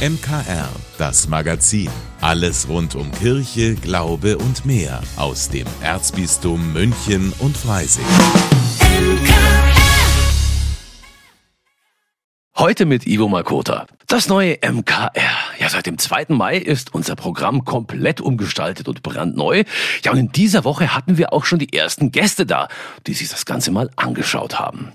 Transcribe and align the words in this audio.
MKR, 0.00 0.70
das 0.96 1.28
Magazin. 1.28 1.90
Alles 2.22 2.66
rund 2.70 2.94
um 2.94 3.12
Kirche, 3.12 3.74
Glaube 3.74 4.38
und 4.38 4.64
mehr 4.64 5.02
aus 5.16 5.50
dem 5.50 5.66
Erzbistum 5.82 6.72
München 6.72 7.34
und 7.38 7.54
Freising. 7.54 8.06
Heute 12.70 12.86
mit 12.86 13.04
Ivo 13.04 13.26
Makota. 13.26 13.88
Das 14.06 14.28
neue 14.28 14.56
MKR. 14.62 15.10
Ja, 15.58 15.68
seit 15.68 15.86
dem 15.86 15.98
2. 15.98 16.26
Mai 16.28 16.56
ist 16.56 16.94
unser 16.94 17.16
Programm 17.16 17.64
komplett 17.64 18.20
umgestaltet 18.20 18.86
und 18.86 19.02
brandneu. 19.02 19.64
Ja, 20.04 20.12
und 20.12 20.18
in 20.18 20.30
dieser 20.30 20.62
Woche 20.62 20.94
hatten 20.94 21.18
wir 21.18 21.32
auch 21.32 21.46
schon 21.46 21.58
die 21.58 21.72
ersten 21.72 22.12
Gäste 22.12 22.46
da, 22.46 22.68
die 23.08 23.14
sich 23.14 23.28
das 23.28 23.44
Ganze 23.44 23.72
mal 23.72 23.90
angeschaut 23.96 24.60
haben. 24.60 24.92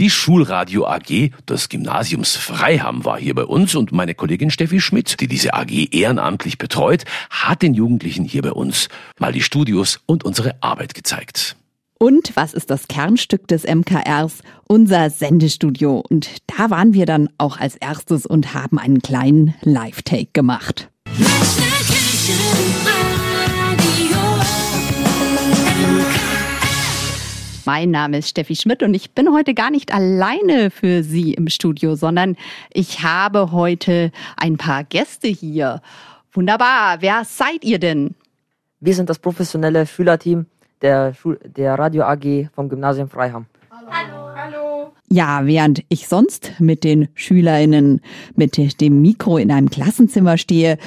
Die 0.00 0.10
Schulradio 0.10 0.84
AG 0.84 1.30
des 1.48 1.68
Gymnasiums 1.68 2.34
Freiham 2.34 3.04
war 3.04 3.20
hier 3.20 3.36
bei 3.36 3.44
uns 3.44 3.76
und 3.76 3.92
meine 3.92 4.16
Kollegin 4.16 4.50
Steffi 4.50 4.80
Schmidt, 4.80 5.20
die 5.20 5.28
diese 5.28 5.54
AG 5.54 5.70
ehrenamtlich 5.92 6.58
betreut, 6.58 7.04
hat 7.30 7.62
den 7.62 7.74
Jugendlichen 7.74 8.24
hier 8.24 8.42
bei 8.42 8.52
uns 8.52 8.88
mal 9.20 9.30
die 9.30 9.42
Studios 9.42 10.00
und 10.06 10.24
unsere 10.24 10.60
Arbeit 10.60 10.94
gezeigt. 10.94 11.54
Und 12.02 12.34
was 12.34 12.52
ist 12.52 12.68
das 12.68 12.88
Kernstück 12.88 13.46
des 13.46 13.62
MKRs? 13.62 14.42
Unser 14.66 15.08
Sendestudio. 15.08 16.02
Und 16.10 16.28
da 16.48 16.68
waren 16.68 16.94
wir 16.94 17.06
dann 17.06 17.28
auch 17.38 17.60
als 17.60 17.76
erstes 17.76 18.26
und 18.26 18.54
haben 18.54 18.76
einen 18.80 19.02
kleinen 19.02 19.54
Live-Take 19.60 20.30
gemacht. 20.32 20.90
Mein 27.64 27.92
Name 27.92 28.18
ist 28.18 28.30
Steffi 28.30 28.56
Schmidt 28.56 28.82
und 28.82 28.94
ich 28.94 29.12
bin 29.12 29.32
heute 29.32 29.54
gar 29.54 29.70
nicht 29.70 29.94
alleine 29.94 30.72
für 30.72 31.04
Sie 31.04 31.34
im 31.34 31.48
Studio, 31.48 31.94
sondern 31.94 32.34
ich 32.72 33.04
habe 33.04 33.52
heute 33.52 34.10
ein 34.36 34.56
paar 34.56 34.82
Gäste 34.82 35.28
hier. 35.28 35.80
Wunderbar. 36.32 36.96
Wer 36.98 37.24
seid 37.24 37.62
ihr 37.62 37.78
denn? 37.78 38.16
Wir 38.80 38.96
sind 38.96 39.08
das 39.08 39.20
professionelle 39.20 39.86
Schülerteam 39.86 40.46
der, 40.82 41.14
Schul 41.14 41.38
der 41.44 41.78
Radio 41.78 42.02
AG 42.02 42.48
vom 42.54 42.68
Gymnasium 42.68 43.08
Freiham. 43.08 43.46
Hallo. 43.70 44.30
Hallo. 44.34 44.92
Ja, 45.08 45.42
während 45.44 45.84
ich 45.88 46.08
sonst 46.08 46.52
mit 46.58 46.84
den 46.84 47.08
SchülerInnen 47.14 48.00
mit 48.34 48.80
dem 48.80 49.02
Mikro 49.02 49.38
in 49.38 49.50
einem 49.50 49.70
Klassenzimmer 49.70 50.38
stehe, 50.38 50.78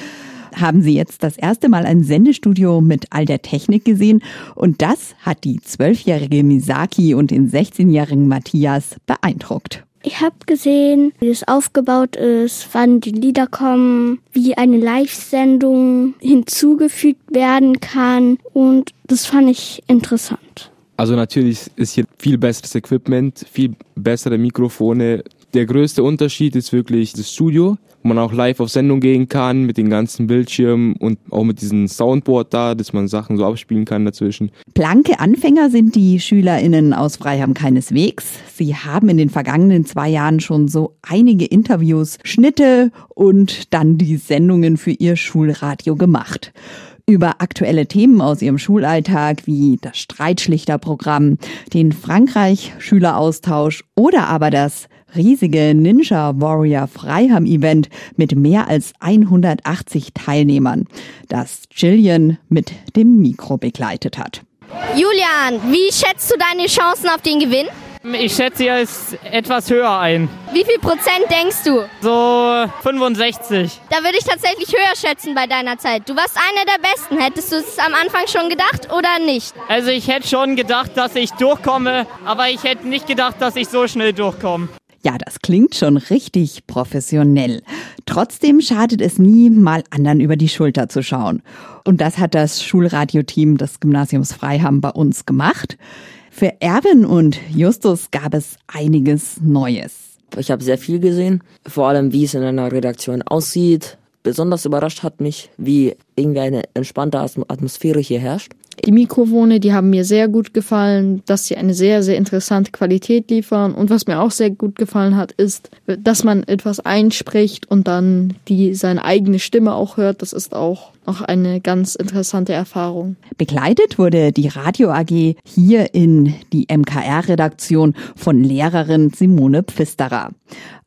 haben 0.56 0.82
Sie 0.82 0.96
jetzt 0.96 1.22
das 1.24 1.38
erste 1.38 1.70
Mal 1.70 1.86
ein 1.86 2.04
Sendestudio 2.04 2.82
mit 2.82 3.08
all 3.12 3.26
der 3.26 3.42
Technik 3.42 3.86
gesehen 3.86 4.24
und 4.56 4.82
das 4.82 5.16
hat 5.22 5.44
die 5.44 5.60
zwölfjährige 5.62 6.44
Misaki 6.44 7.14
und 7.14 7.32
den 7.32 7.50
16-jährigen 7.50 8.28
Matthias 8.28 8.96
beeindruckt. 9.06 9.86
Ich 10.08 10.22
habe 10.22 10.36
gesehen, 10.46 11.14
wie 11.20 11.30
es 11.30 11.48
aufgebaut 11.48 12.16
ist, 12.16 12.70
wann 12.74 13.02
die 13.02 13.10
Lieder 13.10 13.48
kommen, 13.48 14.20
wie 14.34 14.56
eine 14.56 14.78
Live-Sendung 14.78 16.14
hinzugefügt 16.20 17.34
werden 17.34 17.80
kann 17.80 18.38
und 18.54 18.92
das 19.08 19.26
fand 19.26 19.50
ich 19.50 19.82
interessant. 19.88 20.72
Also 20.96 21.16
natürlich 21.16 21.72
ist 21.76 21.94
hier 21.94 22.06
viel 22.20 22.38
besseres 22.38 22.76
Equipment, 22.76 23.48
viel 23.52 23.76
bessere 23.96 24.38
Mikrofone. 24.38 25.24
Der 25.56 25.66
größte 25.66 26.04
Unterschied 26.04 26.56
ist 26.56 26.72
wirklich 26.74 27.14
das 27.14 27.34
Studio 27.34 27.78
wo 28.06 28.10
man 28.10 28.20
auch 28.20 28.34
live 28.34 28.60
auf 28.60 28.70
Sendung 28.70 29.00
gehen 29.00 29.30
kann 29.30 29.64
mit 29.64 29.78
den 29.78 29.90
ganzen 29.90 30.28
Bildschirmen 30.28 30.96
und 30.98 31.18
auch 31.32 31.44
mit 31.44 31.60
diesem 31.60 31.88
Soundboard 31.88 32.54
da, 32.54 32.76
dass 32.76 32.94
man 32.94 33.08
Sachen 33.08 33.36
so 33.36 33.44
abspielen 33.44 33.84
kann 33.84 34.06
dazwischen. 34.06 34.52
Blanke 34.76 35.20
Anfänger 35.20 35.72
sind 35.72 35.96
die 35.96 36.20
SchülerInnen 36.20 36.94
aus 36.94 37.16
Freiham 37.16 37.56
keineswegs. 37.56 38.26
Sie 38.54 38.76
haben 38.76 39.10
in 39.10 39.18
den 39.18 39.32
vergangenen 39.32 39.86
zwei 39.86 40.08
Jahren 40.08 40.40
schon 40.40 40.68
so 40.68 40.98
einige 41.02 41.46
Interviews, 41.46 42.20
Schnitte 42.24 42.92
und 43.16 43.74
dann 43.74 43.98
die 43.98 44.18
Sendungen 44.18 44.78
für 44.78 44.92
ihr 44.92 45.16
Schulradio 45.16 45.96
gemacht 45.96 46.54
über 47.08 47.42
aktuelle 47.42 47.88
Themen 47.88 48.22
aus 48.22 48.42
ihrem 48.44 48.58
Schulalltag 48.60 49.46
wie 49.46 49.78
das 49.82 49.98
Streitschlichterprogramm, 49.98 51.38
den 51.74 51.92
Frankreich-Schüleraustausch 51.92 53.84
oder 53.96 54.28
aber 54.28 54.50
das 54.50 54.88
riesige 55.16 55.74
Ninja 55.74 56.34
Warrior 56.36 56.88
Freiham 56.88 57.46
Event 57.46 57.90
mit 58.16 58.36
mehr 58.36 58.68
als 58.68 58.94
180 59.00 60.14
Teilnehmern, 60.14 60.88
das 61.28 61.64
Jillian 61.72 62.38
mit 62.50 62.72
dem 62.96 63.18
Mikro 63.22 63.58
begleitet 63.58 64.18
hat. 64.18 64.42
Julian, 64.96 65.72
wie 65.72 65.92
schätzt 65.92 66.32
du 66.32 66.36
deine 66.38 66.68
Chancen 66.68 67.10
auf 67.10 67.22
den 67.22 67.40
Gewinn? 67.40 67.68
Ich 68.14 68.36
schätze 68.36 68.58
sie 68.60 68.70
als 68.70 69.18
etwas 69.32 69.68
höher 69.72 69.98
ein. 69.98 70.30
Wie 70.54 70.64
viel 70.64 70.78
Prozent 70.78 71.26
denkst 71.32 71.64
du? 71.66 71.82
So 72.02 72.66
65. 72.84 73.82
Da 73.90 74.04
würde 74.04 74.18
ich 74.20 74.24
tatsächlich 74.24 74.70
höher 74.70 74.96
schätzen 74.96 75.34
bei 75.34 75.48
deiner 75.48 75.80
Zeit. 75.80 76.08
Du 76.08 76.16
warst 76.16 76.38
einer 76.38 76.66
der 76.66 76.88
Besten. 76.88 77.18
Hättest 77.20 77.52
du 77.52 77.56
es 77.56 77.80
am 77.80 77.94
Anfang 77.96 78.28
schon 78.28 78.50
gedacht 78.50 78.94
oder 78.96 79.18
nicht? 79.26 79.56
Also 79.68 79.90
ich 79.90 80.08
hätte 80.08 80.28
schon 80.28 80.56
gedacht, 80.56 80.92
dass 80.96 81.16
ich 81.16 81.32
durchkomme, 81.32 82.06
aber 82.26 82.50
ich 82.50 82.64
hätte 82.64 82.88
nicht 82.88 83.08
gedacht, 83.08 83.38
dass 83.40 83.56
ich 83.56 83.70
so 83.70 83.88
schnell 83.88 84.14
durchkomme. 84.14 84.70
Ja, 85.06 85.20
das 85.24 85.40
klingt 85.40 85.76
schon 85.76 85.98
richtig 85.98 86.66
professionell. 86.66 87.62
Trotzdem 88.08 88.60
schadet 88.60 89.02
es 89.02 89.20
nie, 89.20 89.52
mal 89.52 89.84
anderen 89.92 90.20
über 90.20 90.36
die 90.36 90.50
Schulter 90.50 90.90
zu 90.90 91.04
schauen. 91.04 91.44
Und 91.84 92.02
das 92.02 92.18
hat 92.18 92.34
das 92.34 92.64
Schulradioteam 92.64 93.58
des 93.58 93.80
Gymnasiums 93.80 94.34
Freiham 94.34 94.82
bei 94.82 94.90
uns 94.90 95.28
gemacht. 95.28 95.78
Für 96.32 96.60
Erwin 96.60 97.06
und 97.06 97.40
Justus 97.54 98.10
gab 98.10 98.34
es 98.34 98.58
einiges 98.66 99.40
Neues. 99.42 100.18
Ich 100.38 100.50
habe 100.50 100.64
sehr 100.64 100.80
viel 100.80 101.00
gesehen, 101.00 101.44
vor 101.68 101.88
allem 101.88 102.12
wie 102.12 102.24
es 102.24 102.34
in 102.34 102.42
einer 102.42 102.72
Redaktion 102.72 103.22
aussieht. 103.22 104.00
Besonders 104.24 104.66
überrascht 104.66 105.04
hat 105.04 105.22
mich, 105.22 105.52
wie 105.58 105.96
irgendwie 106.16 106.40
eine 106.40 106.64
entspannte 106.74 107.20
Atmosphäre 107.20 108.00
hier 108.00 108.20
herrscht. 108.20 108.54
Die 108.84 108.92
Mikrofone, 108.92 109.60
die 109.60 109.74
haben 109.74 109.90
mir 109.90 110.04
sehr 110.04 110.28
gut 110.28 110.54
gefallen, 110.54 111.22
dass 111.26 111.46
sie 111.46 111.56
eine 111.56 111.74
sehr, 111.74 112.04
sehr 112.04 112.18
interessante 112.18 112.72
Qualität 112.72 113.30
liefern. 113.32 113.74
Und 113.74 113.90
was 113.90 114.08
mir 114.08 114.20
auch 114.20 114.32
sehr 114.32 114.50
gut 114.50 114.76
gefallen 114.76 115.16
hat, 115.16 115.32
ist, 115.32 115.70
dass 115.86 116.24
man 116.24 116.44
etwas 116.44 116.80
einspricht 116.80 117.70
und 117.70 117.88
dann 117.88 118.34
die 118.48 118.76
seine 118.76 119.04
eigene 119.04 119.40
Stimme 119.40 119.74
auch 119.74 119.98
hört. 119.98 120.22
Das 120.22 120.34
ist 120.34 120.54
auch 120.54 120.92
noch 121.08 121.22
eine 121.22 121.62
ganz 121.62 121.96
interessante 121.96 122.54
Erfahrung. 122.54 123.16
Begleitet 123.38 123.98
wurde 123.98 124.32
die 124.32 124.48
Radio 124.48 124.92
AG 124.92 125.36
hier 125.46 125.94
in 125.94 126.34
die 126.52 126.68
MKR-Redaktion 126.70 127.96
von 128.16 128.44
Lehrerin 128.44 129.12
Simone 129.12 129.64
Pfisterer. 129.64 130.32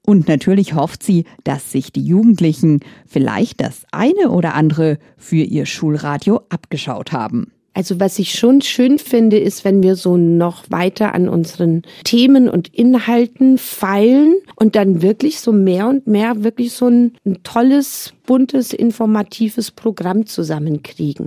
Und 0.08 0.26
natürlich 0.26 0.74
hofft 0.74 1.02
sie, 1.02 1.24
dass 1.44 1.70
sich 1.70 1.92
die 1.92 2.04
Jugendlichen 2.04 2.80
vielleicht 3.06 3.60
das 3.60 3.82
eine 3.92 4.30
oder 4.30 4.54
andere 4.54 4.98
für 5.18 5.42
ihr 5.42 5.66
Schulradio 5.66 6.40
abgeschaut 6.48 7.12
haben. 7.12 7.52
Also 7.74 8.00
was 8.00 8.18
ich 8.18 8.32
schon 8.32 8.60
schön 8.60 8.98
finde, 8.98 9.38
ist, 9.38 9.64
wenn 9.64 9.82
wir 9.82 9.94
so 9.94 10.16
noch 10.16 10.64
weiter 10.68 11.14
an 11.14 11.28
unseren 11.28 11.82
Themen 12.04 12.48
und 12.48 12.74
Inhalten 12.74 13.56
feilen 13.56 14.34
und 14.56 14.74
dann 14.74 15.00
wirklich 15.02 15.40
so 15.40 15.52
mehr 15.52 15.88
und 15.88 16.06
mehr 16.06 16.42
wirklich 16.42 16.72
so 16.72 16.88
ein, 16.88 17.12
ein 17.24 17.42
tolles, 17.44 18.14
buntes, 18.26 18.72
informatives 18.72 19.70
Programm 19.70 20.26
zusammenkriegen. 20.26 21.26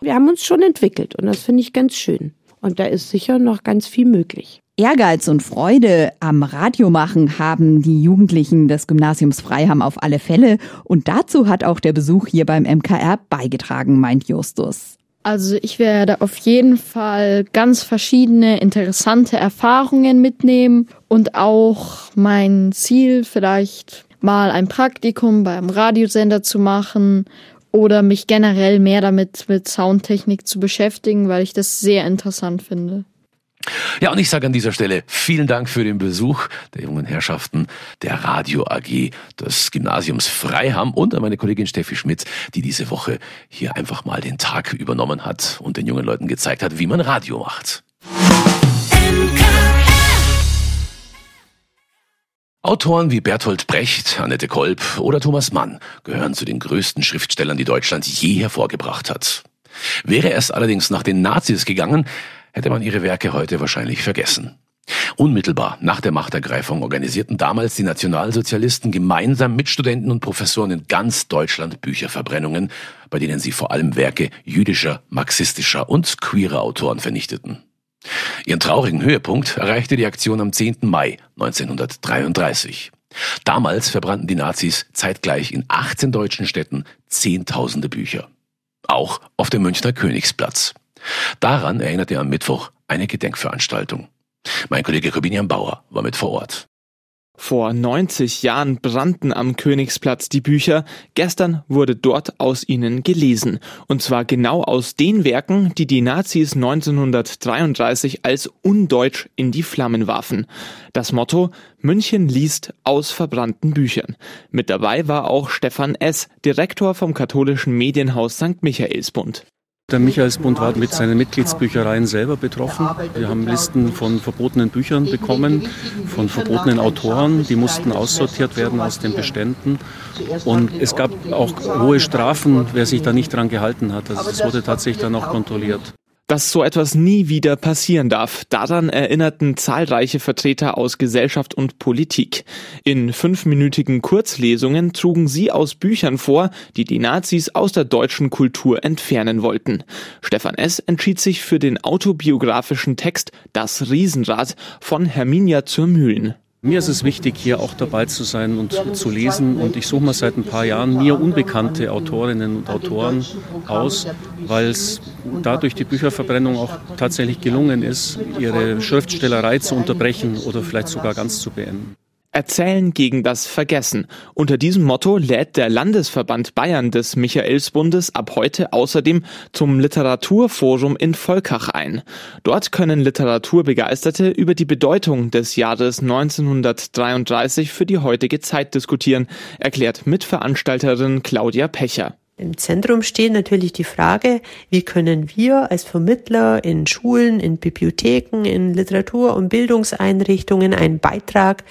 Wir 0.00 0.14
haben 0.14 0.28
uns 0.28 0.44
schon 0.44 0.62
entwickelt 0.62 1.14
und 1.16 1.26
das 1.26 1.42
finde 1.42 1.60
ich 1.60 1.72
ganz 1.72 1.94
schön. 1.94 2.32
Und 2.60 2.78
da 2.78 2.84
ist 2.84 3.10
sicher 3.10 3.38
noch 3.38 3.64
ganz 3.64 3.86
viel 3.86 4.06
möglich. 4.06 4.60
Ehrgeiz 4.76 5.28
und 5.28 5.42
Freude 5.42 6.12
am 6.20 6.42
Radiomachen 6.42 7.38
haben 7.38 7.82
die 7.82 8.02
Jugendlichen 8.02 8.68
des 8.68 8.86
Gymnasiums 8.86 9.40
Freiham 9.40 9.82
auf 9.82 10.02
alle 10.02 10.18
Fälle. 10.18 10.56
Und 10.84 11.08
dazu 11.08 11.46
hat 11.46 11.62
auch 11.62 11.78
der 11.78 11.92
Besuch 11.92 12.26
hier 12.26 12.46
beim 12.46 12.62
MKR 12.62 13.18
beigetragen, 13.28 14.00
meint 14.00 14.28
Justus. 14.28 14.96
Also 15.22 15.56
ich 15.62 15.78
werde 15.78 16.20
auf 16.20 16.36
jeden 16.38 16.76
Fall 16.76 17.44
ganz 17.52 17.84
verschiedene 17.84 18.58
interessante 18.60 19.36
Erfahrungen 19.36 20.20
mitnehmen 20.20 20.88
und 21.08 21.36
auch 21.36 22.10
mein 22.16 22.72
Ziel 22.72 23.24
vielleicht 23.24 24.04
mal 24.20 24.50
ein 24.50 24.66
Praktikum 24.66 25.44
beim 25.44 25.70
Radiosender 25.70 26.42
zu 26.42 26.58
machen 26.58 27.26
oder 27.70 28.02
mich 28.02 28.26
generell 28.26 28.80
mehr 28.80 29.00
damit 29.00 29.44
mit 29.48 29.68
Soundtechnik 29.68 30.46
zu 30.46 30.58
beschäftigen, 30.58 31.28
weil 31.28 31.42
ich 31.42 31.52
das 31.52 31.80
sehr 31.80 32.06
interessant 32.06 32.62
finde. 32.62 33.04
Ja, 34.00 34.10
und 34.10 34.18
ich 34.18 34.28
sage 34.28 34.46
an 34.46 34.52
dieser 34.52 34.72
Stelle 34.72 35.04
vielen 35.06 35.46
Dank 35.46 35.68
für 35.68 35.84
den 35.84 35.98
Besuch 35.98 36.48
der 36.74 36.82
jungen 36.82 37.04
Herrschaften 37.04 37.66
der 38.02 38.24
Radio 38.24 38.64
AG 38.66 39.10
des 39.38 39.70
Gymnasiums 39.70 40.26
Freiham 40.26 40.92
und 40.92 41.14
an 41.14 41.22
meine 41.22 41.36
Kollegin 41.36 41.66
Steffi 41.66 41.96
Schmidt, 41.96 42.24
die 42.54 42.62
diese 42.62 42.90
Woche 42.90 43.18
hier 43.48 43.76
einfach 43.76 44.04
mal 44.04 44.20
den 44.20 44.38
Tag 44.38 44.72
übernommen 44.72 45.24
hat 45.24 45.58
und 45.60 45.76
den 45.76 45.86
jungen 45.86 46.04
Leuten 46.04 46.26
gezeigt 46.26 46.62
hat, 46.62 46.78
wie 46.78 46.86
man 46.86 47.00
Radio 47.00 47.38
macht. 47.38 47.84
Autoren 52.64 53.10
wie 53.10 53.20
Bertolt 53.20 53.66
Brecht, 53.66 54.20
Annette 54.20 54.46
Kolb 54.46 54.80
oder 54.98 55.18
Thomas 55.18 55.52
Mann 55.52 55.80
gehören 56.04 56.34
zu 56.34 56.44
den 56.44 56.60
größten 56.60 57.02
Schriftstellern, 57.02 57.56
die 57.56 57.64
Deutschland 57.64 58.06
je 58.06 58.34
hervorgebracht 58.40 59.10
hat. 59.10 59.42
Wäre 60.04 60.32
es 60.32 60.52
allerdings 60.52 60.88
nach 60.88 61.02
den 61.02 61.22
Nazis 61.22 61.64
gegangen, 61.64 62.06
hätte 62.52 62.70
man 62.70 62.82
ihre 62.82 63.02
Werke 63.02 63.32
heute 63.32 63.60
wahrscheinlich 63.60 64.02
vergessen. 64.02 64.58
Unmittelbar 65.16 65.78
nach 65.80 66.00
der 66.00 66.12
Machtergreifung 66.12 66.82
organisierten 66.82 67.36
damals 67.36 67.76
die 67.76 67.82
Nationalsozialisten 67.82 68.90
gemeinsam 68.90 69.54
mit 69.54 69.68
Studenten 69.68 70.10
und 70.10 70.20
Professoren 70.20 70.70
in 70.70 70.86
ganz 70.88 71.28
Deutschland 71.28 71.80
Bücherverbrennungen, 71.80 72.70
bei 73.10 73.18
denen 73.18 73.38
sie 73.38 73.52
vor 73.52 73.70
allem 73.70 73.96
Werke 73.96 74.30
jüdischer, 74.44 75.02
marxistischer 75.08 75.88
und 75.88 76.20
queerer 76.20 76.62
Autoren 76.62 76.98
vernichteten. 76.98 77.62
Ihren 78.46 78.60
traurigen 78.60 79.02
Höhepunkt 79.02 79.56
erreichte 79.56 79.96
die 79.96 80.06
Aktion 80.06 80.40
am 80.40 80.52
10. 80.52 80.78
Mai 80.82 81.18
1933. 81.38 82.90
Damals 83.44 83.90
verbrannten 83.90 84.26
die 84.26 84.34
Nazis 84.34 84.86
zeitgleich 84.92 85.52
in 85.52 85.64
18 85.68 86.10
deutschen 86.10 86.46
Städten 86.46 86.84
Zehntausende 87.06 87.88
Bücher. 87.88 88.28
Auch 88.88 89.20
auf 89.36 89.50
dem 89.50 89.62
Münchner 89.62 89.92
Königsplatz. 89.92 90.74
Daran 91.40 91.80
erinnerte 91.80 92.18
am 92.18 92.28
Mittwoch 92.28 92.70
eine 92.88 93.06
Gedenkveranstaltung. 93.06 94.08
Mein 94.68 94.82
Kollege 94.82 95.10
Corbinian 95.10 95.48
Bauer 95.48 95.84
war 95.90 96.02
mit 96.02 96.16
vor 96.16 96.30
Ort. 96.30 96.68
Vor 97.34 97.72
90 97.72 98.42
Jahren 98.42 98.76
brannten 98.76 99.32
am 99.32 99.56
Königsplatz 99.56 100.28
die 100.28 100.42
Bücher. 100.42 100.84
Gestern 101.14 101.64
wurde 101.66 101.96
dort 101.96 102.38
aus 102.38 102.62
ihnen 102.68 103.02
gelesen. 103.02 103.58
Und 103.88 104.02
zwar 104.02 104.24
genau 104.24 104.62
aus 104.62 104.96
den 104.96 105.24
Werken, 105.24 105.74
die 105.74 105.86
die 105.86 106.02
Nazis 106.02 106.54
1933 106.54 108.24
als 108.24 108.48
undeutsch 108.62 109.28
in 109.34 109.50
die 109.50 109.62
Flammen 109.62 110.06
warfen. 110.06 110.46
Das 110.92 111.10
Motto 111.12 111.50
München 111.80 112.28
liest 112.28 112.74
aus 112.84 113.10
verbrannten 113.10 113.72
Büchern. 113.72 114.16
Mit 114.50 114.68
dabei 114.70 115.08
war 115.08 115.28
auch 115.28 115.48
Stefan 115.48 115.94
S., 115.94 116.28
Direktor 116.44 116.94
vom 116.94 117.14
katholischen 117.14 117.76
Medienhaus 117.76 118.36
St. 118.36 118.62
Michaelsbund. 118.62 119.46
Der 119.92 119.98
Michaelsbund 119.98 120.58
war 120.58 120.74
mit 120.76 120.90
seinen 120.92 121.18
Mitgliedsbüchereien 121.18 122.06
selber 122.06 122.38
betroffen. 122.38 122.88
Wir 123.14 123.28
haben 123.28 123.46
Listen 123.46 123.92
von 123.92 124.20
verbotenen 124.20 124.70
Büchern 124.70 125.04
bekommen, 125.04 125.68
von 126.06 126.30
verbotenen 126.30 126.78
Autoren, 126.78 127.44
die 127.46 127.56
mussten 127.56 127.92
aussortiert 127.92 128.56
werden 128.56 128.80
aus 128.80 129.00
den 129.00 129.14
Beständen. 129.14 129.78
Und 130.46 130.70
es 130.80 130.96
gab 130.96 131.10
auch 131.30 131.52
hohe 131.80 132.00
Strafen, 132.00 132.66
wer 132.72 132.86
sich 132.86 133.02
da 133.02 133.12
nicht 133.12 133.34
dran 133.34 133.50
gehalten 133.50 133.92
hat. 133.92 134.08
Also 134.08 134.30
es 134.30 134.42
wurde 134.42 134.62
tatsächlich 134.62 135.02
dann 135.02 135.14
auch 135.14 135.28
kontrolliert 135.28 135.92
dass 136.26 136.50
so 136.50 136.62
etwas 136.62 136.94
nie 136.94 137.28
wieder 137.28 137.56
passieren 137.56 138.08
darf. 138.08 138.44
Daran 138.48 138.88
erinnerten 138.88 139.56
zahlreiche 139.56 140.20
Vertreter 140.20 140.78
aus 140.78 140.98
Gesellschaft 140.98 141.54
und 141.54 141.78
Politik. 141.78 142.44
In 142.84 143.12
fünfminütigen 143.12 144.02
Kurzlesungen 144.02 144.92
trugen 144.92 145.28
sie 145.28 145.50
aus 145.50 145.74
Büchern 145.74 146.18
vor, 146.18 146.50
die 146.76 146.84
die 146.84 146.98
Nazis 146.98 147.54
aus 147.54 147.72
der 147.72 147.84
deutschen 147.84 148.30
Kultur 148.30 148.84
entfernen 148.84 149.42
wollten. 149.42 149.84
Stefan 150.22 150.54
S. 150.54 150.78
entschied 150.78 151.20
sich 151.20 151.42
für 151.42 151.58
den 151.58 151.82
autobiografischen 151.84 152.96
Text 152.96 153.32
Das 153.52 153.90
Riesenrad 153.90 154.56
von 154.80 155.06
Herminia 155.06 155.66
zur 155.66 155.86
Mühlen. 155.86 156.34
Mir 156.64 156.78
ist 156.78 156.86
es 156.86 157.02
wichtig, 157.02 157.34
hier 157.36 157.58
auch 157.58 157.74
dabei 157.74 158.06
zu 158.06 158.22
sein 158.22 158.56
und 158.56 158.96
zu 158.96 159.10
lesen. 159.10 159.56
Und 159.56 159.74
ich 159.74 159.88
suche 159.88 160.04
mal 160.04 160.12
seit 160.12 160.36
ein 160.36 160.44
paar 160.44 160.64
Jahren 160.64 160.96
mir 160.96 161.20
unbekannte 161.20 161.90
Autorinnen 161.90 162.58
und 162.58 162.70
Autoren 162.70 163.26
aus, 163.66 164.06
weil 164.46 164.68
es 164.68 165.00
dadurch 165.42 165.74
die 165.74 165.82
Bücherverbrennung 165.82 166.56
auch 166.56 166.78
tatsächlich 166.96 167.40
gelungen 167.40 167.82
ist, 167.82 168.20
ihre 168.38 168.80
Schriftstellerei 168.80 169.58
zu 169.58 169.74
unterbrechen 169.74 170.38
oder 170.38 170.62
vielleicht 170.62 170.86
sogar 170.86 171.14
ganz 171.14 171.40
zu 171.40 171.50
beenden. 171.50 171.96
Erzählen 172.32 172.94
gegen 172.94 173.22
das 173.22 173.46
Vergessen. 173.46 174.06
Unter 174.32 174.56
diesem 174.56 174.84
Motto 174.84 175.18
lädt 175.18 175.58
der 175.58 175.68
Landesverband 175.68 176.54
Bayern 176.54 176.90
des 176.90 177.14
Michaelsbundes 177.14 178.14
ab 178.14 178.32
heute 178.36 178.72
außerdem 178.72 179.24
zum 179.52 179.78
Literaturforum 179.78 180.96
in 180.96 181.12
Volkach 181.12 181.68
ein. 181.68 182.00
Dort 182.42 182.72
können 182.72 183.00
Literaturbegeisterte 183.00 184.30
über 184.30 184.54
die 184.54 184.64
Bedeutung 184.64 185.30
des 185.30 185.56
Jahres 185.56 186.00
1933 186.00 187.70
für 187.70 187.84
die 187.84 187.98
heutige 187.98 188.40
Zeit 188.40 188.74
diskutieren, 188.74 189.28
erklärt 189.58 190.06
Mitveranstalterin 190.06 191.22
Claudia 191.22 191.68
Pecher. 191.68 192.16
Im 192.38 192.56
Zentrum 192.56 193.02
steht 193.02 193.32
natürlich 193.32 193.72
die 193.72 193.84
Frage, 193.84 194.40
wie 194.70 194.82
können 194.82 195.30
wir 195.36 195.70
als 195.70 195.84
Vermittler 195.84 196.64
in 196.64 196.86
Schulen, 196.86 197.40
in 197.40 197.58
Bibliotheken, 197.58 198.44
in 198.44 198.74
Literatur- 198.74 199.36
und 199.36 199.48
Bildungseinrichtungen 199.48 200.72
einen 200.74 200.98
Beitrag 200.98 201.62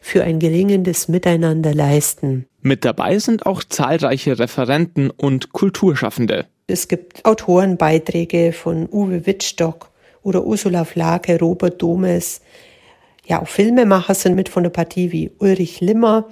für 0.00 0.24
ein 0.24 0.38
gelingendes 0.38 1.08
Miteinander 1.08 1.74
leisten. 1.74 2.46
Mit 2.62 2.84
dabei 2.84 3.18
sind 3.18 3.46
auch 3.46 3.62
zahlreiche 3.62 4.38
Referenten 4.38 5.10
und 5.10 5.52
Kulturschaffende. 5.52 6.46
Es 6.66 6.88
gibt 6.88 7.24
Autorenbeiträge 7.24 8.52
von 8.52 8.88
Uwe 8.90 9.26
Wittstock 9.26 9.90
oder 10.22 10.44
Ursula 10.44 10.84
Flake, 10.84 11.38
Robert 11.38 11.80
Domes. 11.80 12.40
Ja, 13.26 13.42
auch 13.42 13.48
Filmemacher 13.48 14.14
sind 14.14 14.34
mit 14.34 14.48
von 14.48 14.64
der 14.64 14.70
Partie 14.70 15.12
wie 15.12 15.30
Ulrich 15.38 15.80
Limmer 15.80 16.28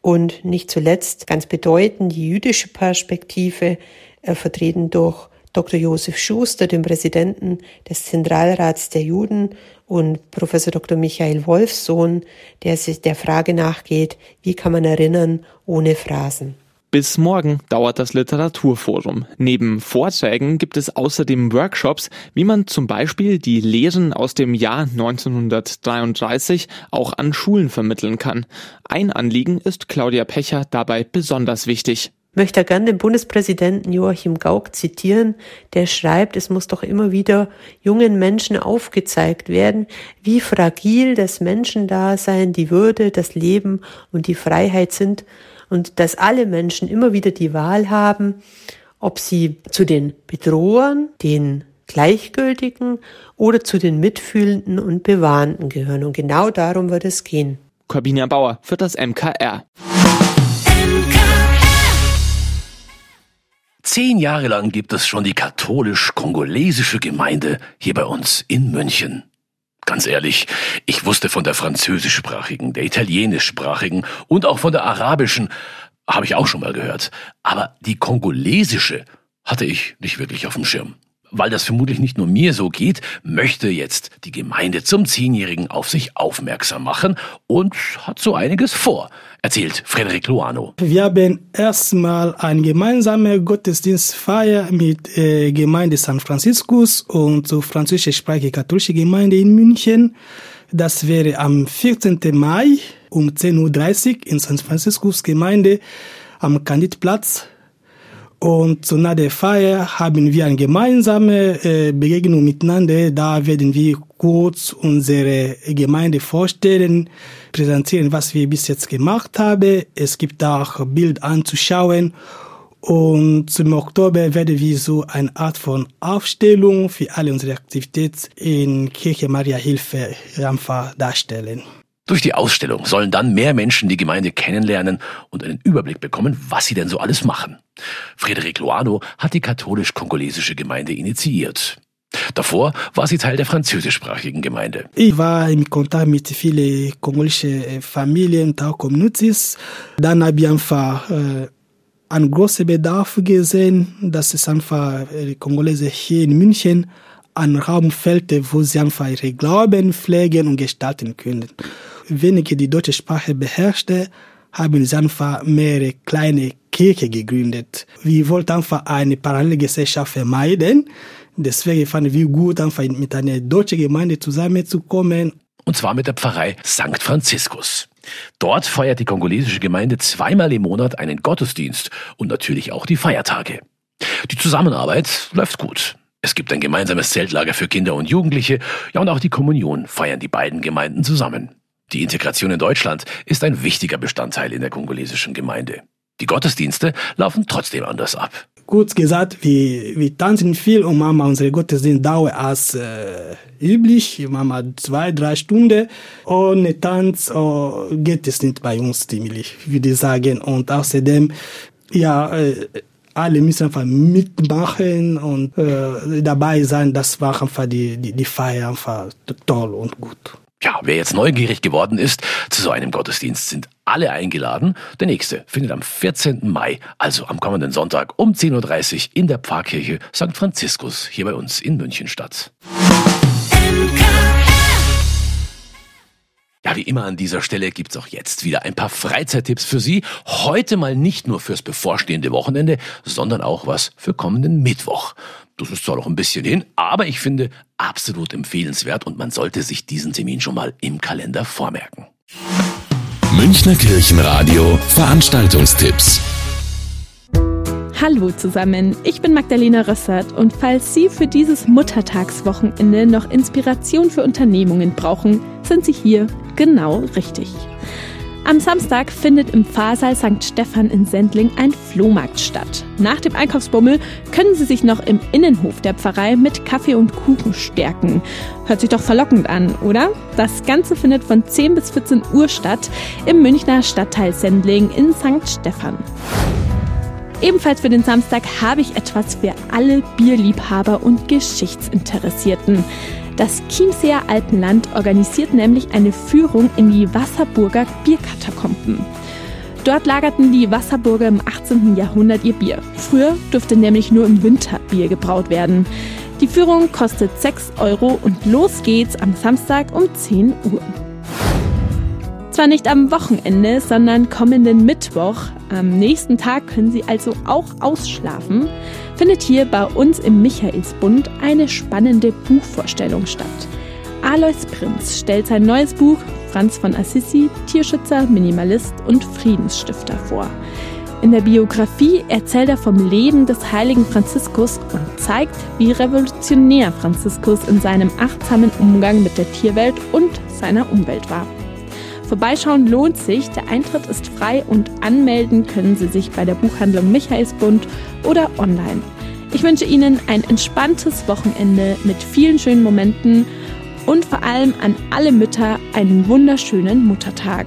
und 0.00 0.44
nicht 0.44 0.70
zuletzt 0.70 1.26
ganz 1.26 1.46
bedeutend 1.46 2.12
die 2.12 2.28
jüdische 2.28 2.68
Perspektive, 2.68 3.78
äh, 4.22 4.34
vertreten 4.34 4.90
durch 4.90 5.28
Dr. 5.52 5.80
Josef 5.80 6.18
Schuster, 6.18 6.66
den 6.66 6.82
Präsidenten 6.82 7.58
des 7.88 8.04
Zentralrats 8.04 8.90
der 8.90 9.02
Juden 9.02 9.50
und 9.86 10.30
Professor 10.30 10.70
Dr. 10.70 10.96
Michael 10.96 11.46
Wolfsohn, 11.46 12.22
der 12.62 12.76
sich 12.76 13.00
der 13.00 13.14
Frage 13.14 13.54
nachgeht, 13.54 14.18
wie 14.42 14.54
kann 14.54 14.72
man 14.72 14.84
erinnern 14.84 15.44
ohne 15.66 15.94
Phrasen. 15.94 16.54
Bis 16.90 17.18
morgen 17.18 17.58
dauert 17.68 17.98
das 17.98 18.14
Literaturforum. 18.14 19.26
Neben 19.36 19.78
Vorträgen 19.82 20.56
gibt 20.56 20.78
es 20.78 20.96
außerdem 20.96 21.52
Workshops, 21.52 22.08
wie 22.32 22.44
man 22.44 22.66
zum 22.66 22.86
Beispiel 22.86 23.38
die 23.38 23.60
Lehren 23.60 24.14
aus 24.14 24.32
dem 24.32 24.54
Jahr 24.54 24.84
1933 24.84 26.66
auch 26.90 27.12
an 27.18 27.34
Schulen 27.34 27.68
vermitteln 27.68 28.16
kann. 28.16 28.46
Ein 28.88 29.12
Anliegen 29.12 29.58
ist 29.58 29.88
Claudia 29.88 30.24
Pecher 30.24 30.62
dabei 30.70 31.04
besonders 31.04 31.66
wichtig 31.66 32.10
möchte 32.38 32.64
gerne 32.64 32.86
den 32.86 32.98
Bundespräsidenten 32.98 33.92
Joachim 33.92 34.38
Gauck 34.38 34.74
zitieren, 34.74 35.34
der 35.74 35.86
schreibt, 35.86 36.36
es 36.36 36.50
muss 36.50 36.68
doch 36.68 36.84
immer 36.84 37.10
wieder 37.10 37.48
jungen 37.80 38.18
Menschen 38.18 38.56
aufgezeigt 38.56 39.48
werden, 39.48 39.88
wie 40.22 40.40
fragil 40.40 41.16
das 41.16 41.40
Menschendasein, 41.40 42.52
die 42.52 42.70
Würde, 42.70 43.10
das 43.10 43.34
Leben 43.34 43.80
und 44.12 44.28
die 44.28 44.36
Freiheit 44.36 44.92
sind 44.92 45.24
und 45.70 45.98
dass 45.98 46.16
alle 46.16 46.46
Menschen 46.46 46.88
immer 46.88 47.12
wieder 47.12 47.30
die 47.30 47.52
Wahl 47.52 47.90
haben, 47.90 48.42
ob 49.00 49.18
sie 49.18 49.56
zu 49.70 49.84
den 49.84 50.14
Bedrohern, 50.26 51.08
den 51.22 51.64
Gleichgültigen 51.86 52.98
oder 53.36 53.64
zu 53.64 53.78
den 53.78 53.98
Mitfühlenden 53.98 54.78
und 54.78 55.02
Bewahrenden 55.02 55.68
gehören. 55.68 56.04
Und 56.04 56.12
genau 56.14 56.50
darum 56.50 56.90
wird 56.90 57.04
es 57.04 57.24
gehen. 57.24 57.58
Corbina 57.86 58.26
Bauer 58.26 58.58
für 58.62 58.76
das 58.76 58.96
MKR. 58.96 59.64
Zehn 63.82 64.18
Jahre 64.18 64.48
lang 64.48 64.70
gibt 64.70 64.92
es 64.92 65.06
schon 65.06 65.24
die 65.24 65.32
katholisch-kongolesische 65.32 66.98
Gemeinde 66.98 67.58
hier 67.78 67.94
bei 67.94 68.04
uns 68.04 68.44
in 68.46 68.70
München. 68.70 69.27
Ganz 69.88 70.06
ehrlich, 70.06 70.46
ich 70.84 71.06
wusste 71.06 71.30
von 71.30 71.44
der 71.44 71.54
französischsprachigen, 71.54 72.74
der 72.74 72.84
italienischsprachigen 72.84 74.04
und 74.26 74.44
auch 74.44 74.58
von 74.58 74.70
der 74.70 74.84
arabischen, 74.84 75.48
habe 76.06 76.26
ich 76.26 76.34
auch 76.34 76.46
schon 76.46 76.60
mal 76.60 76.74
gehört. 76.74 77.10
Aber 77.42 77.74
die 77.80 77.96
kongolesische 77.96 79.06
hatte 79.44 79.64
ich 79.64 79.96
nicht 79.98 80.18
wirklich 80.18 80.46
auf 80.46 80.52
dem 80.52 80.66
Schirm. 80.66 80.96
Weil 81.30 81.50
das 81.50 81.64
vermutlich 81.64 81.98
nicht 81.98 82.18
nur 82.18 82.26
mir 82.26 82.54
so 82.54 82.68
geht, 82.68 83.00
möchte 83.22 83.68
jetzt 83.68 84.10
die 84.24 84.30
Gemeinde 84.30 84.82
zum 84.82 85.04
Zehnjährigen 85.04 85.68
auf 85.68 85.88
sich 85.88 86.16
aufmerksam 86.16 86.84
machen 86.84 87.16
und 87.46 87.74
hat 88.06 88.18
so 88.18 88.34
einiges 88.34 88.72
vor, 88.72 89.10
erzählt 89.42 89.82
Frederik 89.84 90.26
Luano. 90.26 90.74
Wir 90.78 91.04
haben 91.04 91.40
erstmal 91.52 92.34
eine 92.36 92.62
gemeinsame 92.62 93.40
Gottesdienstfeier 93.42 94.70
mit 94.70 95.16
äh, 95.16 95.52
Gemeinde 95.52 95.96
San 95.96 96.20
Franciscus 96.20 97.02
und 97.02 97.46
so 97.46 97.60
französischsprachige 97.60 98.50
katholische 98.50 98.94
Gemeinde 98.94 99.36
in 99.36 99.54
München. 99.54 100.16
Das 100.72 101.06
wäre 101.06 101.38
am 101.38 101.66
14. 101.66 102.20
Mai 102.32 102.78
um 103.10 103.30
10.30 103.30 104.08
Uhr 104.08 104.26
in 104.26 104.38
San 104.38 104.58
Franciscus 104.58 105.22
Gemeinde 105.22 105.80
am 106.40 106.62
Kandidplatz 106.64 107.48
und 108.40 108.86
zu 108.86 108.96
nach 108.96 109.14
der 109.14 109.30
Feier 109.30 109.98
haben 109.98 110.32
wir 110.32 110.46
eine 110.46 110.54
gemeinsame 110.54 111.64
äh, 111.64 111.92
Begegnung 111.92 112.44
miteinander. 112.44 113.10
Da 113.10 113.44
werden 113.44 113.74
wir 113.74 113.96
kurz 114.16 114.72
unsere 114.72 115.56
Gemeinde 115.66 116.20
vorstellen, 116.20 117.10
präsentieren, 117.50 118.12
was 118.12 118.34
wir 118.34 118.48
bis 118.48 118.68
jetzt 118.68 118.88
gemacht 118.88 119.38
haben. 119.40 119.82
Es 119.96 120.18
gibt 120.18 120.44
auch 120.44 120.84
Bild 120.86 121.22
anzuschauen. 121.22 122.14
Und 122.80 123.50
zum 123.50 123.72
Oktober 123.72 124.32
werden 124.34 124.58
wir 124.58 124.78
so 124.78 125.04
eine 125.08 125.34
Art 125.34 125.58
von 125.58 125.88
Aufstellung 125.98 126.88
für 126.88 127.16
alle 127.16 127.32
unsere 127.32 127.52
Aktivitäten 127.52 128.28
in 128.36 128.92
Kirche 128.92 129.28
Maria 129.28 129.56
Hilfe 129.56 130.14
Rampha 130.36 130.92
darstellen. 130.96 131.62
Durch 132.08 132.22
die 132.22 132.32
Ausstellung 132.32 132.86
sollen 132.86 133.10
dann 133.10 133.34
mehr 133.34 133.52
Menschen 133.52 133.88
die 133.90 133.98
Gemeinde 133.98 134.32
kennenlernen 134.32 134.98
und 135.28 135.44
einen 135.44 135.60
Überblick 135.62 136.00
bekommen, 136.00 136.40
was 136.48 136.64
sie 136.64 136.74
denn 136.74 136.88
so 136.88 136.98
alles 136.98 137.22
machen. 137.22 137.58
Frederik 138.16 138.58
Loano 138.60 139.00
hat 139.18 139.34
die 139.34 139.40
katholisch-kongolesische 139.40 140.54
Gemeinde 140.54 140.94
initiiert. 140.94 141.76
Davor 142.32 142.72
war 142.94 143.06
sie 143.06 143.18
Teil 143.18 143.36
der 143.36 143.44
französischsprachigen 143.44 144.40
Gemeinde. 144.40 144.88
Ich 144.94 145.18
war 145.18 145.50
in 145.50 145.68
Kontakt 145.68 146.08
mit 146.08 146.26
vielen 146.28 146.94
kongolischen 147.02 147.82
Familien 147.82 148.50
und 148.50 148.62
auch 148.62 148.78
Communities. 148.78 149.58
Dann 149.98 150.24
habe 150.24 150.40
ich 150.40 150.48
einfach 150.48 151.10
äh, 151.10 151.48
einen 152.08 152.30
großen 152.30 152.66
Bedarf 152.66 153.20
gesehen, 153.22 153.94
dass 154.00 154.32
es 154.32 154.48
einfach 154.48 155.04
die 155.12 155.34
Kongolese 155.34 155.90
hier 155.90 156.24
in 156.24 156.38
München 156.38 156.86
einen 157.34 157.56
Raum 157.56 157.90
fehlt, 157.90 158.32
wo 158.52 158.62
sie 158.62 158.78
einfach 158.78 159.08
ihre 159.08 159.34
Glauben 159.34 159.92
pflegen 159.92 160.48
und 160.48 160.56
gestalten 160.56 161.14
können. 161.16 161.44
Wenige 162.08 162.56
die 162.56 162.70
deutsche 162.70 162.92
Sprache 162.92 163.34
beherrschte, 163.34 164.08
haben 164.52 164.86
einfach 164.92 165.42
mehrere 165.44 165.92
kleine 166.04 166.52
Kirche 166.70 167.08
gegründet. 167.08 167.86
Wir 168.02 168.28
wollten 168.28 168.52
einfach 168.52 168.86
eine 168.86 169.16
Parallelgesellschaft 169.16 170.12
vermeiden. 170.12 170.88
Deswegen 171.36 171.86
fanden 171.86 172.12
wir 172.12 172.26
gut, 172.26 172.60
einfach 172.60 172.84
mit 172.84 173.14
einer 173.14 173.40
deutschen 173.40 173.78
Gemeinde 173.78 174.18
zusammenzukommen. 174.18 175.32
Und 175.64 175.76
zwar 175.76 175.94
mit 175.94 176.06
der 176.06 176.14
Pfarrei 176.14 176.56
St. 176.64 177.00
Franziskus. 177.00 177.88
Dort 178.38 178.64
feiert 178.64 179.00
die 179.00 179.04
kongolesische 179.04 179.60
Gemeinde 179.60 179.98
zweimal 179.98 180.52
im 180.52 180.62
Monat 180.62 180.98
einen 180.98 181.18
Gottesdienst 181.18 181.90
und 182.16 182.28
natürlich 182.28 182.72
auch 182.72 182.86
die 182.86 182.96
Feiertage. 182.96 183.60
Die 184.30 184.36
Zusammenarbeit 184.36 185.28
läuft 185.32 185.58
gut. 185.58 185.96
Es 186.22 186.34
gibt 186.34 186.52
ein 186.52 186.60
gemeinsames 186.60 187.10
Zeltlager 187.10 187.54
für 187.54 187.68
Kinder 187.68 187.94
und 187.94 188.08
Jugendliche, 188.08 188.58
ja 188.92 189.00
und 189.00 189.08
auch 189.08 189.20
die 189.20 189.28
Kommunion 189.28 189.86
feiern 189.86 190.18
die 190.18 190.28
beiden 190.28 190.62
Gemeinden 190.62 191.04
zusammen. 191.04 191.57
Die 191.92 192.02
Integration 192.02 192.50
in 192.50 192.58
Deutschland 192.58 193.04
ist 193.24 193.42
ein 193.44 193.62
wichtiger 193.62 193.98
Bestandteil 193.98 194.52
in 194.52 194.60
der 194.60 194.70
kongolesischen 194.70 195.32
Gemeinde. 195.32 195.82
Die 196.20 196.26
Gottesdienste 196.26 196.92
laufen 197.16 197.46
trotzdem 197.46 197.84
anders 197.84 198.14
ab. 198.14 198.32
Kurz 198.66 198.94
gesagt, 198.94 199.38
wir, 199.42 199.96
wir 199.96 200.18
tanzen 200.18 200.54
viel 200.54 200.82
und 200.82 200.98
manchmal 200.98 201.28
unsere 201.28 201.50
Gottesdienst 201.50 202.04
dauert 202.04 202.34
als 202.34 202.74
äh, 202.74 203.36
üblich, 203.60 204.26
manchmal 204.28 204.74
zwei, 204.76 205.12
drei 205.12 205.36
Stunden. 205.36 205.88
Ohne 206.26 206.78
Tanz 206.78 207.30
oh, 207.30 207.86
geht 207.90 208.28
es 208.28 208.42
nicht 208.42 208.60
bei 208.60 208.78
uns 208.78 209.06
ziemlich, 209.06 209.56
würde 209.64 209.88
ich 209.88 209.96
sagen. 209.96 210.42
Und 210.42 210.70
außerdem, 210.70 211.32
ja, 211.92 212.36
äh, 212.36 212.68
alle 213.14 213.40
müssen 213.40 213.64
einfach 213.64 213.84
mitmachen 213.84 215.16
und 215.16 215.56
äh, 215.56 216.22
dabei 216.22 216.62
sein. 216.64 216.92
Das 216.92 217.18
war 217.22 217.40
einfach 217.40 217.66
die, 217.66 217.96
die, 217.96 218.12
die 218.12 218.24
Feier 218.24 218.68
einfach 218.68 219.08
toll 219.46 219.72
und 219.72 219.98
gut. 219.98 220.36
Ja, 220.60 220.80
wer 220.82 220.96
jetzt 220.96 221.14
neugierig 221.14 221.62
geworden 221.62 221.98
ist, 221.98 222.22
zu 222.50 222.62
so 222.62 222.70
einem 222.70 222.90
Gottesdienst 222.90 223.48
sind 223.48 223.68
alle 223.84 224.10
eingeladen. 224.10 224.74
Der 224.98 225.06
nächste 225.06 225.44
findet 225.46 225.70
am 225.70 225.82
14. 225.82 226.50
Mai, 226.50 226.80
also 226.98 227.26
am 227.28 227.38
kommenden 227.38 227.70
Sonntag 227.70 228.18
um 228.18 228.32
10.30 228.32 228.94
Uhr 228.94 229.10
in 229.14 229.28
der 229.28 229.38
Pfarrkirche 229.38 230.00
St. 230.12 230.36
Franziskus 230.36 231.06
hier 231.06 231.26
bei 231.26 231.34
uns 231.34 231.60
in 231.60 231.76
München 231.76 232.08
statt. 232.08 232.50
Ja, 236.64 236.74
wie 236.74 236.82
immer 236.82 237.04
an 237.04 237.16
dieser 237.16 237.40
Stelle 237.40 237.70
gibt's 237.70 237.96
auch 237.96 238.08
jetzt 238.08 238.44
wieder 238.44 238.64
ein 238.64 238.74
paar 238.74 238.88
Freizeittipps 238.88 239.64
für 239.64 239.78
Sie. 239.78 240.02
Heute 240.26 240.76
mal 240.76 240.96
nicht 240.96 241.28
nur 241.28 241.38
fürs 241.38 241.62
bevorstehende 241.62 242.32
Wochenende, 242.32 242.78
sondern 243.04 243.42
auch 243.42 243.68
was 243.68 243.92
für 243.96 244.12
kommenden 244.12 244.62
Mittwoch. 244.62 245.14
Das 245.56 245.70
ist 245.70 245.84
zwar 245.84 245.96
noch 245.96 246.06
ein 246.06 246.16
bisschen 246.16 246.44
hin, 246.44 246.64
aber 246.74 247.06
ich 247.06 247.20
finde 247.20 247.50
absolut 247.76 248.32
empfehlenswert 248.32 249.06
und 249.06 249.18
man 249.18 249.30
sollte 249.30 249.62
sich 249.62 249.86
diesen 249.86 250.12
Termin 250.12 250.40
schon 250.40 250.56
mal 250.56 250.74
im 250.80 251.00
Kalender 251.00 251.44
vormerken. 251.44 252.06
Münchner 253.36 253.76
Kirchenradio 253.76 254.78
Veranstaltungstipps. 254.88 256.20
Hallo 258.00 258.30
zusammen, 258.30 258.96
ich 259.04 259.20
bin 259.20 259.34
Magdalena 259.34 259.82
Rössert 259.82 260.32
und 260.32 260.52
falls 260.52 260.94
Sie 260.94 261.08
für 261.08 261.26
dieses 261.26 261.68
Muttertagswochenende 261.68 263.06
noch 263.06 263.30
Inspiration 263.30 264.10
für 264.10 264.22
Unternehmungen 264.22 264.94
brauchen, 264.94 265.40
sind 265.62 265.84
Sie 265.84 265.92
hier 265.92 266.28
genau 266.58 267.04
richtig. 267.16 267.48
Am 268.44 268.60
Samstag 268.60 269.12
findet 269.12 269.50
im 269.50 269.64
Pfarrsaal 269.64 270.16
St. 270.16 270.42
Stephan 270.42 270.90
in 270.90 271.04
Sendling 271.04 271.50
ein 271.56 271.70
Flohmarkt 271.70 272.40
statt. 272.40 272.84
Nach 272.98 273.20
dem 273.20 273.36
Einkaufsbummel 273.36 274.00
können 274.32 274.54
Sie 274.54 274.64
sich 274.64 274.82
noch 274.82 275.00
im 275.00 275.20
Innenhof 275.32 275.80
der 275.82 275.94
Pfarrei 275.94 276.34
mit 276.34 276.64
Kaffee 276.64 276.94
und 276.94 277.14
Kuchen 277.14 277.54
stärken. 277.54 278.22
Hört 278.66 278.80
sich 278.80 278.88
doch 278.88 279.00
verlockend 279.00 279.48
an, 279.48 279.74
oder? 279.84 280.10
Das 280.36 280.62
Ganze 280.64 280.96
findet 280.96 281.22
von 281.22 281.46
10 281.46 281.74
bis 281.74 281.90
14 281.90 282.22
Uhr 282.32 282.48
statt 282.48 282.90
im 283.26 283.40
Münchner 283.42 283.82
Stadtteil 283.82 284.32
Sendling 284.32 284.90
in 284.96 285.12
St. 285.12 285.60
Stephan. 285.60 285.96
Ebenfalls 287.40 287.82
für 287.82 287.90
den 287.90 288.02
Samstag 288.02 288.42
habe 288.60 288.80
ich 288.80 288.96
etwas 288.96 289.36
für 289.36 289.54
alle 289.70 290.02
Bierliebhaber 290.16 291.02
und 291.04 291.28
Geschichtsinteressierten. 291.28 292.82
Das 293.38 293.62
Chiemseer 293.68 294.22
Alpenland 294.26 294.88
organisiert 294.96 295.54
nämlich 295.54 295.92
eine 295.92 296.10
Führung 296.10 296.68
in 296.76 296.90
die 296.90 297.14
Wasserburger 297.14 297.86
Bierkatakomben. 298.04 298.98
Dort 299.84 300.06
lagerten 300.06 300.50
die 300.50 300.68
Wasserburger 300.72 301.28
im 301.28 301.40
18. 301.44 301.94
Jahrhundert 301.94 302.44
ihr 302.44 302.52
Bier. 302.52 302.82
Früher 302.96 303.36
durfte 303.52 303.76
nämlich 303.76 304.10
nur 304.10 304.26
im 304.26 304.42
Winter 304.42 304.80
Bier 304.90 305.06
gebraut 305.06 305.50
werden. 305.50 305.86
Die 306.40 306.48
Führung 306.48 306.90
kostet 306.90 307.30
6 307.40 307.74
Euro 307.78 308.18
und 308.22 308.44
los 308.44 308.82
geht's 308.82 309.14
am 309.14 309.34
Samstag 309.36 309.94
um 309.94 310.12
10 310.12 310.52
Uhr. 310.72 310.82
Zwar 312.58 312.66
nicht 312.66 312.88
am 312.88 313.12
Wochenende, 313.12 313.80
sondern 313.80 314.30
kommenden 314.30 314.84
Mittwoch. 314.84 315.42
Am 315.68 315.96
nächsten 315.96 316.38
Tag 316.38 316.66
können 316.66 316.90
Sie 316.90 317.04
also 317.04 317.32
auch 317.44 317.66
ausschlafen. 317.78 318.68
Findet 319.14 319.42
hier 319.42 319.64
bei 319.64 319.84
uns 319.84 320.18
im 320.18 320.42
Michaelsbund 320.42 321.30
eine 321.40 321.68
spannende 321.68 322.32
Buchvorstellung 322.32 323.26
statt. 323.26 323.46
Alois 324.22 324.66
Prinz 324.76 325.20
stellt 325.20 325.46
sein 325.46 325.66
neues 325.66 325.94
Buch 325.94 326.18
Franz 326.50 326.76
von 326.78 326.96
Assisi, 326.96 327.48
Tierschützer, 327.68 328.26
Minimalist 328.26 328.92
und 329.06 329.22
Friedensstifter 329.22 330.18
vor. 330.18 330.50
In 331.22 331.30
der 331.30 331.42
Biografie 331.42 332.24
erzählt 332.26 332.70
er 332.70 332.76
vom 332.76 333.08
Leben 333.08 333.46
des 333.46 333.70
heiligen 333.70 334.04
Franziskus 334.04 334.80
und 334.92 335.20
zeigt, 335.20 335.54
wie 335.78 335.92
revolutionär 335.92 336.90
Franziskus 336.90 337.68
in 337.68 337.80
seinem 337.80 338.10
achtsamen 338.18 338.72
Umgang 338.80 339.22
mit 339.22 339.38
der 339.38 339.48
Tierwelt 339.52 339.94
und 340.10 340.40
seiner 340.48 340.90
Umwelt 340.90 341.30
war. 341.30 341.46
Vorbeischauen 342.28 342.86
lohnt 342.86 343.16
sich, 343.16 343.48
der 343.50 343.68
Eintritt 343.68 344.06
ist 344.06 344.26
frei 344.26 344.62
und 344.66 344.90
anmelden 345.00 345.66
können 345.66 345.96
Sie 345.96 346.08
sich 346.08 346.30
bei 346.30 346.44
der 346.44 346.54
Buchhandlung 346.54 347.10
Michaelsbund 347.10 347.88
oder 348.22 348.50
online. 348.58 349.00
Ich 349.54 349.62
wünsche 349.62 349.86
Ihnen 349.86 350.20
ein 350.26 350.44
entspanntes 350.44 351.26
Wochenende 351.26 351.96
mit 352.04 352.22
vielen 352.22 352.58
schönen 352.58 352.82
Momenten 352.82 353.46
und 354.04 354.26
vor 354.26 354.42
allem 354.42 354.74
an 354.82 354.94
alle 355.08 355.32
Mütter 355.32 355.78
einen 355.94 356.28
wunderschönen 356.28 357.06
Muttertag. 357.06 357.66